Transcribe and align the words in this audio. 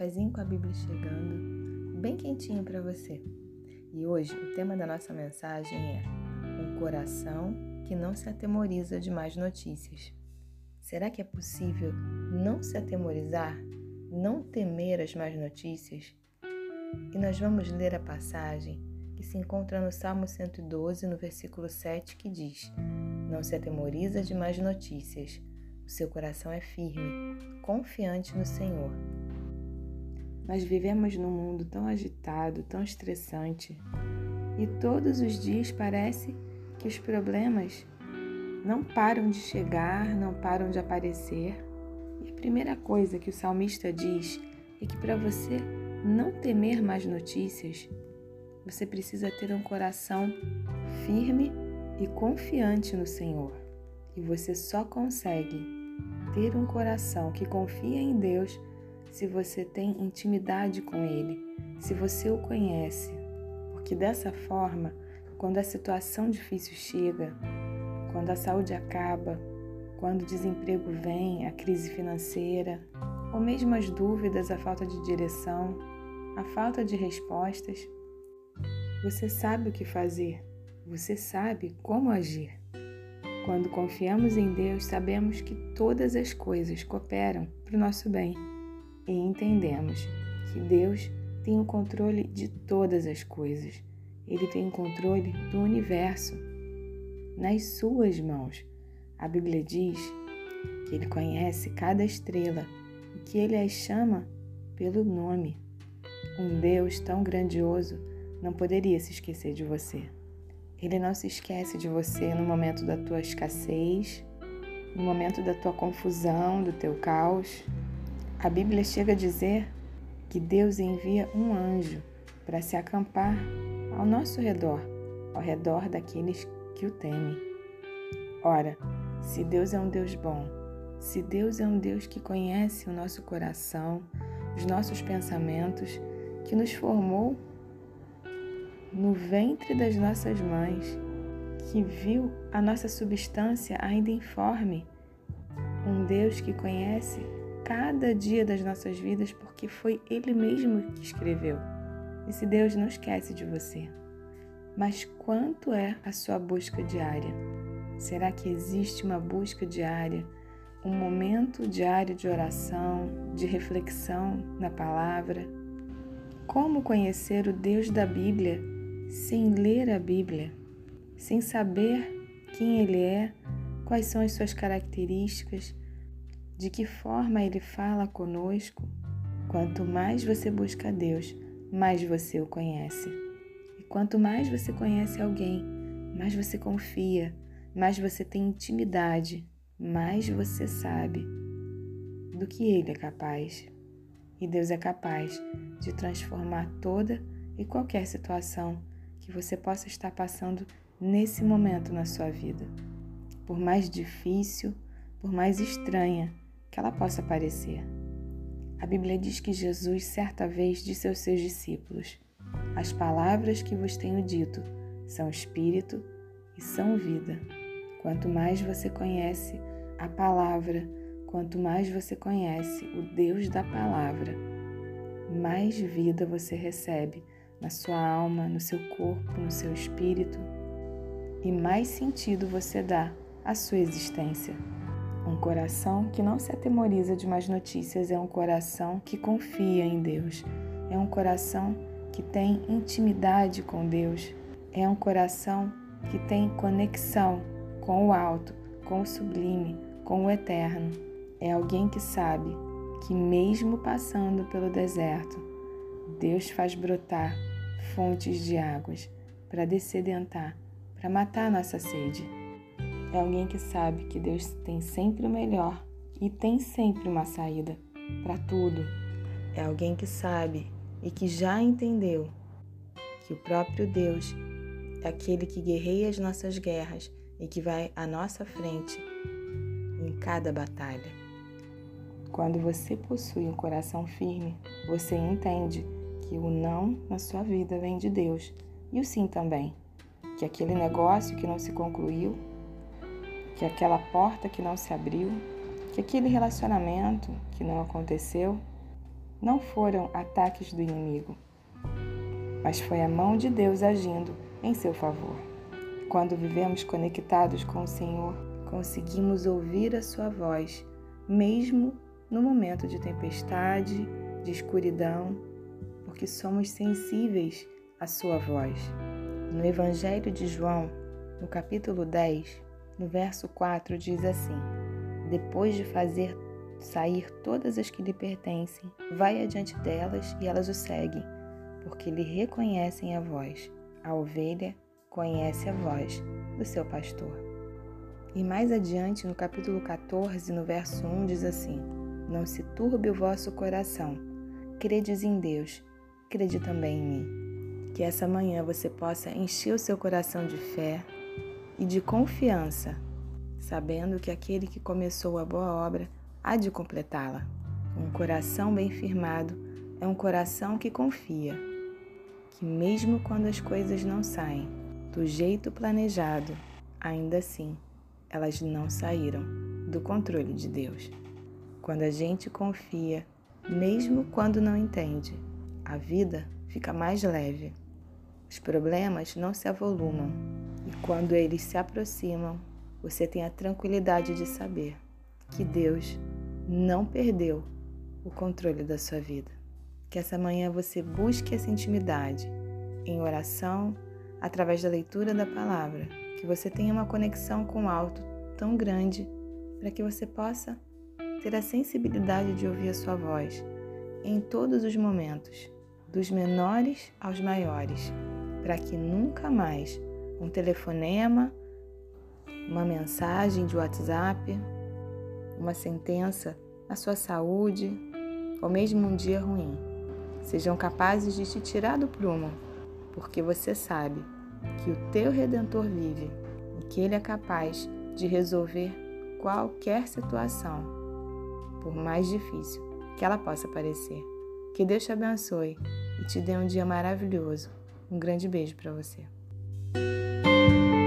cafezinho 0.00 0.32
com 0.32 0.40
a 0.40 0.44
Bíblia 0.44 0.72
chegando, 0.72 2.00
bem 2.00 2.16
quentinho 2.16 2.64
para 2.64 2.80
você. 2.80 3.20
E 3.92 4.06
hoje 4.06 4.32
o 4.32 4.54
tema 4.54 4.74
da 4.74 4.86
nossa 4.86 5.12
mensagem 5.12 5.76
é 5.76 6.02
um 6.62 6.78
coração 6.78 7.54
que 7.84 7.94
não 7.94 8.14
se 8.14 8.26
atemoriza 8.26 8.98
de 8.98 9.10
mais 9.10 9.36
notícias. 9.36 10.10
Será 10.80 11.10
que 11.10 11.20
é 11.20 11.24
possível 11.24 11.92
não 12.32 12.62
se 12.62 12.78
atemorizar, 12.78 13.54
não 14.10 14.42
temer 14.42 15.02
as 15.02 15.14
más 15.14 15.36
notícias? 15.36 16.16
E 17.14 17.18
nós 17.18 17.38
vamos 17.38 17.70
ler 17.70 17.94
a 17.94 18.00
passagem 18.00 18.82
que 19.14 19.22
se 19.22 19.36
encontra 19.36 19.82
no 19.82 19.92
Salmo 19.92 20.26
112, 20.26 21.06
no 21.06 21.18
versículo 21.18 21.68
7, 21.68 22.16
que 22.16 22.30
diz: 22.30 22.72
Não 23.30 23.42
se 23.42 23.54
atemoriza 23.54 24.22
de 24.22 24.32
más 24.32 24.56
notícias, 24.58 25.42
o 25.84 25.90
seu 25.90 26.08
coração 26.08 26.50
é 26.50 26.62
firme, 26.62 27.60
confiante 27.60 28.34
no 28.34 28.46
Senhor. 28.46 29.09
Nós 30.50 30.64
vivemos 30.64 31.16
num 31.16 31.30
mundo 31.30 31.64
tão 31.64 31.86
agitado, 31.86 32.64
tão 32.64 32.82
estressante, 32.82 33.78
e 34.58 34.66
todos 34.80 35.20
os 35.20 35.40
dias 35.40 35.70
parece 35.70 36.34
que 36.76 36.88
os 36.88 36.98
problemas 36.98 37.86
não 38.64 38.82
param 38.82 39.30
de 39.30 39.36
chegar, 39.36 40.12
não 40.12 40.34
param 40.34 40.68
de 40.68 40.76
aparecer. 40.80 41.54
E 42.24 42.30
a 42.30 42.32
primeira 42.32 42.74
coisa 42.74 43.16
que 43.16 43.30
o 43.30 43.32
salmista 43.32 43.92
diz 43.92 44.40
é 44.82 44.86
que 44.86 44.96
para 44.96 45.14
você 45.14 45.58
não 46.04 46.32
temer 46.32 46.82
mais 46.82 47.06
notícias, 47.06 47.88
você 48.64 48.84
precisa 48.84 49.30
ter 49.30 49.52
um 49.52 49.62
coração 49.62 50.34
firme 51.06 51.52
e 52.00 52.08
confiante 52.08 52.96
no 52.96 53.06
Senhor. 53.06 53.52
E 54.16 54.20
você 54.20 54.56
só 54.56 54.82
consegue 54.82 55.64
ter 56.34 56.56
um 56.56 56.66
coração 56.66 57.30
que 57.30 57.46
confia 57.46 58.00
em 58.00 58.18
Deus 58.18 58.60
se 59.10 59.26
você 59.26 59.64
tem 59.64 59.90
intimidade 60.00 60.80
com 60.82 60.96
Ele, 61.04 61.38
se 61.78 61.94
você 61.94 62.30
o 62.30 62.38
conhece. 62.38 63.12
Porque 63.72 63.94
dessa 63.94 64.32
forma, 64.32 64.94
quando 65.36 65.58
a 65.58 65.62
situação 65.62 66.30
difícil 66.30 66.74
chega, 66.74 67.34
quando 68.12 68.30
a 68.30 68.36
saúde 68.36 68.72
acaba, 68.72 69.38
quando 69.98 70.22
o 70.22 70.26
desemprego 70.26 70.90
vem, 70.92 71.46
a 71.46 71.52
crise 71.52 71.90
financeira, 71.90 72.80
ou 73.32 73.40
mesmo 73.40 73.74
as 73.74 73.90
dúvidas, 73.90 74.50
a 74.50 74.58
falta 74.58 74.86
de 74.86 75.02
direção, 75.04 75.76
a 76.36 76.44
falta 76.44 76.84
de 76.84 76.96
respostas, 76.96 77.88
você 79.02 79.28
sabe 79.28 79.70
o 79.70 79.72
que 79.72 79.84
fazer, 79.84 80.44
você 80.86 81.16
sabe 81.16 81.76
como 81.82 82.10
agir. 82.10 82.50
Quando 83.46 83.70
confiamos 83.70 84.36
em 84.36 84.52
Deus, 84.52 84.84
sabemos 84.84 85.40
que 85.40 85.54
todas 85.74 86.14
as 86.14 86.32
coisas 86.32 86.84
cooperam 86.84 87.48
para 87.64 87.76
o 87.76 87.80
nosso 87.80 88.08
bem 88.08 88.49
e 89.06 89.12
entendemos 89.12 90.06
que 90.52 90.60
Deus 90.60 91.10
tem 91.42 91.58
o 91.58 91.64
controle 91.64 92.24
de 92.24 92.48
todas 92.48 93.06
as 93.06 93.22
coisas. 93.22 93.82
Ele 94.26 94.46
tem 94.46 94.68
o 94.68 94.70
controle 94.70 95.32
do 95.50 95.60
universo 95.60 96.34
nas 97.36 97.64
suas 97.78 98.20
mãos. 98.20 98.64
A 99.18 99.26
Bíblia 99.26 99.62
diz 99.62 99.98
que 100.88 100.94
ele 100.94 101.06
conhece 101.06 101.70
cada 101.70 102.04
estrela 102.04 102.66
e 103.16 103.18
que 103.20 103.38
ele 103.38 103.56
as 103.56 103.72
chama 103.72 104.28
pelo 104.76 105.04
nome. 105.04 105.56
Um 106.38 106.60
Deus 106.60 107.00
tão 107.00 107.22
grandioso 107.22 107.98
não 108.42 108.52
poderia 108.52 108.98
se 109.00 109.12
esquecer 109.12 109.52
de 109.52 109.64
você. 109.64 110.02
Ele 110.80 110.98
não 110.98 111.14
se 111.14 111.26
esquece 111.26 111.76
de 111.76 111.88
você 111.88 112.34
no 112.34 112.44
momento 112.44 112.86
da 112.86 112.96
tua 112.96 113.20
escassez, 113.20 114.24
no 114.96 115.02
momento 115.02 115.42
da 115.42 115.54
tua 115.54 115.72
confusão, 115.72 116.62
do 116.62 116.72
teu 116.72 116.94
caos. 116.96 117.62
A 118.42 118.48
Bíblia 118.48 118.82
chega 118.82 119.12
a 119.12 119.14
dizer 119.14 119.68
que 120.30 120.40
Deus 120.40 120.78
envia 120.78 121.28
um 121.34 121.52
anjo 121.52 122.02
para 122.46 122.62
se 122.62 122.74
acampar 122.74 123.36
ao 123.98 124.06
nosso 124.06 124.40
redor, 124.40 124.80
ao 125.34 125.42
redor 125.42 125.90
daqueles 125.90 126.48
que 126.74 126.86
o 126.86 126.90
temem. 126.90 127.36
Ora, 128.42 128.78
se 129.20 129.44
Deus 129.44 129.74
é 129.74 129.78
um 129.78 129.90
Deus 129.90 130.14
bom, 130.14 130.48
se 130.98 131.20
Deus 131.20 131.60
é 131.60 131.66
um 131.66 131.78
Deus 131.78 132.06
que 132.06 132.18
conhece 132.18 132.88
o 132.88 132.92
nosso 132.94 133.20
coração, 133.20 134.02
os 134.56 134.64
nossos 134.64 135.02
pensamentos, 135.02 136.00
que 136.46 136.56
nos 136.56 136.72
formou 136.72 137.36
no 138.90 139.12
ventre 139.12 139.74
das 139.74 139.96
nossas 139.96 140.40
mães, 140.40 140.98
que 141.70 141.82
viu 141.82 142.30
a 142.50 142.62
nossa 142.62 142.88
substância 142.88 143.76
ainda 143.82 144.10
informe, 144.10 144.86
um 145.86 146.06
Deus 146.06 146.40
que 146.40 146.54
conhece 146.54 147.20
cada 147.64 148.14
dia 148.14 148.44
das 148.44 148.62
nossas 148.62 148.98
vidas 148.98 149.32
porque 149.32 149.68
foi 149.68 150.00
Ele 150.10 150.34
mesmo 150.34 150.92
que 150.92 151.02
escreveu. 151.02 151.56
Esse 152.28 152.46
Deus 152.46 152.74
não 152.76 152.86
esquece 152.86 153.34
de 153.34 153.44
você. 153.44 153.88
Mas 154.76 155.04
quanto 155.18 155.72
é 155.72 155.96
a 156.04 156.12
sua 156.12 156.38
busca 156.38 156.82
diária? 156.82 157.34
Será 157.98 158.32
que 158.32 158.48
existe 158.48 159.04
uma 159.04 159.18
busca 159.18 159.66
diária, 159.66 160.24
um 160.84 160.94
momento 160.94 161.68
diário 161.68 162.14
de 162.14 162.28
oração, 162.28 163.32
de 163.34 163.46
reflexão 163.46 164.38
na 164.58 164.70
palavra? 164.70 165.46
Como 166.46 166.82
conhecer 166.82 167.46
o 167.46 167.52
Deus 167.52 167.90
da 167.90 168.06
Bíblia 168.06 168.60
sem 169.08 169.50
ler 169.50 169.90
a 169.90 169.98
Bíblia, 169.98 170.52
sem 171.16 171.40
saber 171.40 172.48
quem 172.56 172.80
Ele 172.80 173.02
é, 173.02 173.32
quais 173.84 174.06
são 174.06 174.22
as 174.22 174.32
suas 174.32 174.54
características, 174.54 175.74
de 176.60 176.68
que 176.68 176.84
forma 176.84 177.42
Ele 177.42 177.58
fala 177.58 178.06
conosco. 178.06 178.86
Quanto 179.48 179.82
mais 179.82 180.22
você 180.22 180.50
busca 180.50 180.92
Deus, 180.92 181.34
mais 181.72 182.02
você 182.02 182.38
o 182.38 182.46
conhece. 182.46 183.08
E 183.78 183.82
quanto 183.84 184.18
mais 184.18 184.46
você 184.46 184.70
conhece 184.70 185.22
alguém, 185.22 185.64
mais 186.14 186.34
você 186.34 186.58
confia, 186.58 187.34
mais 187.74 187.98
você 187.98 188.22
tem 188.26 188.48
intimidade, 188.48 189.48
mais 189.78 190.28
você 190.28 190.66
sabe 190.66 191.24
do 192.38 192.46
que 192.46 192.70
Ele 192.70 192.90
é 192.90 192.94
capaz. 192.94 193.66
E 194.38 194.46
Deus 194.46 194.70
é 194.70 194.76
capaz 194.76 195.42
de 195.80 195.94
transformar 195.94 196.70
toda 196.82 197.22
e 197.56 197.64
qualquer 197.64 198.06
situação 198.06 198.82
que 199.18 199.32
você 199.32 199.56
possa 199.56 199.88
estar 199.88 200.10
passando 200.10 200.66
nesse 201.00 201.42
momento 201.42 201.90
na 201.90 202.04
sua 202.04 202.30
vida. 202.30 202.66
Por 203.46 203.58
mais 203.58 203.88
difícil, 203.88 204.74
por 205.22 205.32
mais 205.32 205.58
estranha 205.58 206.30
que 206.70 206.78
ela 206.78 206.92
possa 206.92 207.22
parecer. 207.22 207.84
A 208.80 208.86
Bíblia 208.86 209.18
diz 209.18 209.40
que 209.40 209.52
Jesus 209.52 210.04
certa 210.04 210.46
vez 210.46 210.82
disse 210.84 211.08
aos 211.08 211.18
seus 211.18 211.40
discípulos: 211.40 212.18
As 212.76 212.92
palavras 212.92 213.62
que 213.62 213.74
vos 213.74 213.96
tenho 213.96 214.22
dito 214.22 214.62
são 215.06 215.28
espírito 215.28 216.02
e 216.56 216.62
são 216.62 216.96
vida. 216.96 217.38
Quanto 218.02 218.28
mais 218.28 218.60
você 218.60 218.88
conhece 218.88 219.60
a 219.98 220.08
palavra, 220.08 220.88
quanto 221.26 221.58
mais 221.58 221.90
você 221.90 222.16
conhece 222.16 222.84
o 222.86 223.14
Deus 223.14 223.48
da 223.48 223.62
palavra, 223.62 224.34
mais 225.30 225.78
vida 225.78 226.24
você 226.24 226.56
recebe 226.56 227.22
na 227.60 227.68
sua 227.68 228.00
alma, 228.00 228.48
no 228.48 228.58
seu 228.58 228.78
corpo, 228.96 229.38
no 229.38 229.50
seu 229.50 229.72
espírito 229.74 230.38
e 231.42 231.50
mais 231.50 231.88
sentido 231.88 232.46
você 232.46 232.82
dá 232.82 233.12
à 233.44 233.54
sua 233.54 233.78
existência. 233.78 234.54
Um 235.30 235.36
coração 235.36 236.08
que 236.12 236.20
não 236.20 236.40
se 236.40 236.50
atemoriza 236.50 237.14
de 237.14 237.24
mais 237.24 237.48
notícias 237.48 238.10
é 238.10 238.18
um 238.18 238.26
coração 238.26 239.00
que 239.04 239.16
confia 239.16 239.84
em 239.84 240.02
Deus. 240.02 240.44
É 240.90 240.98
um 240.98 241.06
coração 241.06 241.76
que 242.12 242.20
tem 242.20 242.60
intimidade 242.68 243.62
com 243.62 243.86
Deus. 243.86 244.34
É 244.72 244.88
um 244.88 244.96
coração 244.96 245.72
que 246.10 246.18
tem 246.26 246.48
conexão 246.56 247.42
com 247.80 248.08
o 248.08 248.12
alto, 248.12 248.52
com 248.84 249.02
o 249.02 249.06
sublime, 249.06 249.78
com 250.04 250.26
o 250.26 250.30
eterno. 250.30 250.90
É 251.40 251.52
alguém 251.52 251.88
que 251.88 252.00
sabe 252.00 252.50
que, 253.06 253.14
mesmo 253.14 253.78
passando 253.78 254.44
pelo 254.46 254.68
deserto, 254.68 255.40
Deus 256.18 256.50
faz 256.50 256.74
brotar 256.74 257.36
fontes 257.94 258.44
de 258.44 258.58
águas 258.58 259.08
para 259.48 259.64
descedentar, 259.64 260.56
para 261.00 261.08
matar 261.08 261.52
nossa 261.52 261.78
sede. 261.78 262.39
É 263.12 263.18
alguém 263.18 263.46
que 263.46 263.58
sabe 263.58 264.04
que 264.04 264.20
Deus 264.20 264.46
tem 264.64 264.80
sempre 264.80 265.26
o 265.26 265.28
melhor 265.28 265.84
e 266.20 266.30
tem 266.30 266.60
sempre 266.60 267.08
uma 267.08 267.24
saída 267.24 267.76
para 268.22 268.38
tudo. 268.38 268.82
É 269.54 269.64
alguém 269.64 269.96
que 269.96 270.06
sabe 270.06 270.70
e 271.02 271.10
que 271.10 271.26
já 271.26 271.60
entendeu 271.60 272.28
que 273.26 273.32
o 273.32 273.36
próprio 273.36 273.90
Deus 273.90 274.32
é 275.02 275.08
aquele 275.08 275.44
que 275.44 275.60
guerreia 275.60 276.08
as 276.08 276.18
nossas 276.18 276.58
guerras 276.58 277.10
e 277.40 277.48
que 277.48 277.60
vai 277.60 277.90
à 277.96 278.06
nossa 278.06 278.44
frente 278.44 279.00
em 280.06 280.12
cada 280.20 280.52
batalha. 280.52 281.10
Quando 282.30 282.60
você 282.60 282.96
possui 282.96 283.46
um 283.46 283.54
coração 283.54 284.06
firme, 284.06 284.56
você 284.86 285.16
entende 285.16 285.84
que 286.28 286.36
o 286.36 286.48
não 286.48 286.96
na 287.08 287.18
sua 287.18 287.42
vida 287.42 287.76
vem 287.76 287.98
de 287.98 288.08
Deus 288.08 288.54
e 288.92 289.00
o 289.00 289.04
sim 289.04 289.26
também. 289.26 289.74
Que 290.38 290.44
aquele 290.44 290.74
negócio 290.74 291.36
que 291.36 291.46
não 291.46 291.58
se 291.58 291.72
concluiu 291.72 292.36
que 293.60 293.66
aquela 293.66 293.98
porta 293.98 294.48
que 294.48 294.62
não 294.62 294.74
se 294.74 294.94
abriu, 294.94 295.30
que 295.92 296.00
aquele 296.00 296.28
relacionamento 296.28 297.30
que 297.50 297.62
não 297.62 297.82
aconteceu, 297.82 298.58
não 299.38 299.60
foram 299.60 300.08
ataques 300.14 300.72
do 300.72 300.80
inimigo, 300.80 301.36
mas 302.62 302.80
foi 302.80 303.02
a 303.02 303.08
mão 303.08 303.36
de 303.36 303.50
Deus 303.50 303.82
agindo 303.82 304.34
em 304.62 304.72
seu 304.72 304.94
favor. 304.94 305.36
Quando 306.08 306.34
vivemos 306.36 306.82
conectados 306.82 307.62
com 307.62 307.82
o 307.82 307.86
Senhor, 307.86 308.34
conseguimos 308.70 309.44
ouvir 309.44 309.94
a 309.94 310.00
Sua 310.00 310.30
voz, 310.30 310.82
mesmo 311.28 311.92
no 312.30 312.40
momento 312.40 312.88
de 312.88 312.98
tempestade, 312.98 314.08
de 314.42 314.52
escuridão, 314.52 315.36
porque 316.06 316.26
somos 316.26 316.70
sensíveis 316.70 317.68
à 318.00 318.06
Sua 318.06 318.38
voz. 318.38 318.80
No 319.52 319.62
Evangelho 319.62 320.32
de 320.32 320.46
João, 320.46 320.88
no 321.42 321.46
capítulo 321.46 322.06
10, 322.06 322.69
no 323.00 323.08
verso 323.08 323.48
4, 323.48 323.96
diz 323.96 324.22
assim: 324.24 324.54
Depois 325.30 325.74
de 325.74 325.84
fazer 325.84 326.36
sair 326.78 327.30
todas 327.42 327.78
as 327.78 327.88
que 327.88 328.02
lhe 328.02 328.12
pertencem, 328.12 328.92
vai 329.16 329.42
adiante 329.42 329.76
delas 329.78 330.36
e 330.38 330.46
elas 330.46 330.68
o 330.68 330.74
seguem, 330.74 331.24
porque 331.82 332.10
lhe 332.10 332.22
reconhecem 332.22 333.16
a 333.16 333.20
voz. 333.20 333.72
A 334.04 334.14
ovelha 334.14 334.76
conhece 335.08 335.68
a 335.68 335.72
voz 335.72 336.22
do 336.58 336.64
seu 336.64 336.84
pastor. 336.84 337.32
E 338.34 338.44
mais 338.44 338.70
adiante, 338.70 339.26
no 339.26 339.34
capítulo 339.34 339.80
14, 339.80 340.52
no 340.52 340.64
verso 340.64 341.06
1, 341.06 341.26
diz 341.26 341.42
assim: 341.42 341.80
Não 342.28 342.44
se 342.44 342.62
turbe 342.74 343.08
o 343.08 343.14
vosso 343.14 343.50
coração, 343.52 344.18
credes 344.78 345.22
em 345.22 345.40
Deus, 345.40 345.82
crede 346.28 346.60
também 346.60 346.98
em 346.98 347.02
mim. 347.02 347.92
Que 347.94 348.02
essa 348.02 348.28
manhã 348.28 348.62
você 348.62 348.88
possa 348.88 349.30
encher 349.30 349.74
o 349.74 349.78
seu 349.78 349.98
coração 349.98 350.46
de 350.46 350.56
fé 350.56 351.02
e 351.80 351.86
de 351.86 351.98
confiança, 351.98 352.94
sabendo 353.58 354.20
que 354.20 354.30
aquele 354.30 354.66
que 354.66 354.78
começou 354.78 355.38
a 355.38 355.46
boa 355.46 355.72
obra 355.72 356.06
há 356.44 356.54
de 356.54 356.70
completá-la. 356.70 357.46
Um 357.96 358.10
coração 358.10 358.74
bem 358.74 358.90
firmado 358.90 359.58
é 359.98 360.06
um 360.06 360.14
coração 360.14 360.76
que 360.76 360.90
confia, 360.90 361.58
que 362.50 362.66
mesmo 362.66 363.18
quando 363.20 363.46
as 363.46 363.60
coisas 363.60 364.04
não 364.04 364.22
saem 364.22 364.68
do 365.10 365.26
jeito 365.26 365.72
planejado, 365.72 366.54
ainda 367.00 367.38
assim 367.38 367.74
elas 368.28 368.60
não 368.60 368.90
saíram 368.90 369.42
do 369.88 370.02
controle 370.02 370.52
de 370.52 370.68
Deus. 370.68 371.10
Quando 371.80 372.02
a 372.02 372.10
gente 372.10 372.50
confia, 372.50 373.26
mesmo 373.66 374.24
quando 374.24 374.60
não 374.60 374.76
entende, 374.76 375.34
a 375.82 375.96
vida 375.96 376.46
fica 376.68 376.92
mais 376.92 377.22
leve. 377.22 377.72
Os 378.50 378.58
problemas 378.58 379.34
não 379.34 379.54
se 379.54 379.66
avolumam 379.66 380.30
e 380.90 380.96
quando 381.02 381.32
eles 381.32 381.62
se 381.62 381.78
aproximam, 381.78 382.58
você 383.00 383.26
tem 383.26 383.44
a 383.44 383.50
tranquilidade 383.50 384.34
de 384.34 384.44
saber 384.44 384.96
que 385.50 385.62
Deus 385.62 386.18
não 386.68 387.04
perdeu 387.04 387.62
o 388.24 388.30
controle 388.30 388.82
da 388.82 388.98
sua 388.98 389.20
vida. 389.20 389.50
Que 390.10 390.18
essa 390.18 390.36
manhã 390.36 390.70
você 390.70 391.00
busque 391.00 391.54
essa 391.54 391.70
intimidade 391.70 392.50
em 393.06 393.20
oração, 393.20 393.96
através 394.40 394.82
da 394.82 394.88
leitura 394.88 395.32
da 395.32 395.46
palavra, 395.46 396.08
que 396.40 396.46
você 396.46 396.68
tenha 396.68 396.92
uma 396.92 397.06
conexão 397.06 397.64
com 397.64 397.84
o 397.84 397.88
alto 397.88 398.20
tão 398.56 398.76
grande 398.76 399.28
para 399.78 399.90
que 399.90 400.02
você 400.02 400.26
possa 400.26 400.76
ter 401.42 401.54
a 401.54 401.62
sensibilidade 401.62 402.54
de 402.54 402.66
ouvir 402.66 402.88
a 402.88 402.94
sua 402.94 403.14
voz 403.14 403.64
em 404.24 404.40
todos 404.40 404.84
os 404.84 404.96
momentos, 404.96 405.70
dos 406.08 406.30
menores 406.30 407.12
aos 407.20 407.40
maiores, 407.40 408.12
para 408.62 408.76
que 408.76 408.96
nunca 408.96 409.48
mais 409.48 410.00
um 410.40 410.48
telefonema, 410.48 411.52
uma 412.68 412.84
mensagem 412.84 413.66
de 413.66 413.76
WhatsApp, 413.76 414.58
uma 415.58 415.74
sentença 415.74 416.56
na 416.88 416.96
sua 416.96 417.14
saúde 417.14 417.92
ou 418.62 418.68
mesmo 418.68 419.06
um 419.06 419.14
dia 419.14 419.40
ruim 419.40 419.90
sejam 420.42 420.76
capazes 420.76 421.34
de 421.34 421.44
te 421.44 421.60
tirar 421.60 421.98
do 421.98 422.08
prumo, 422.08 422.50
porque 423.12 423.42
você 423.42 423.74
sabe 423.74 424.24
que 424.82 424.90
o 424.90 425.10
teu 425.10 425.30
redentor 425.30 425.84
vive 425.84 426.30
e 426.80 426.84
que 426.86 427.00
ele 427.00 427.14
é 427.14 427.20
capaz 427.20 427.88
de 428.16 428.26
resolver 428.26 428.92
qualquer 429.40 430.06
situação, 430.08 430.84
por 431.82 431.94
mais 431.94 432.28
difícil 432.28 432.82
que 433.16 433.24
ela 433.24 433.38
possa 433.38 433.68
parecer. 433.68 434.22
Que 434.74 434.84
Deus 434.84 435.04
te 435.04 435.12
abençoe 435.12 435.76
e 436.20 436.26
te 436.26 436.40
dê 436.40 436.56
um 436.56 436.66
dia 436.66 436.84
maravilhoso. 436.84 437.70
Um 438.10 438.18
grande 438.18 438.48
beijo 438.48 438.76
para 438.76 438.92
você. 438.92 439.39
thank 439.94 440.94
you 440.94 440.99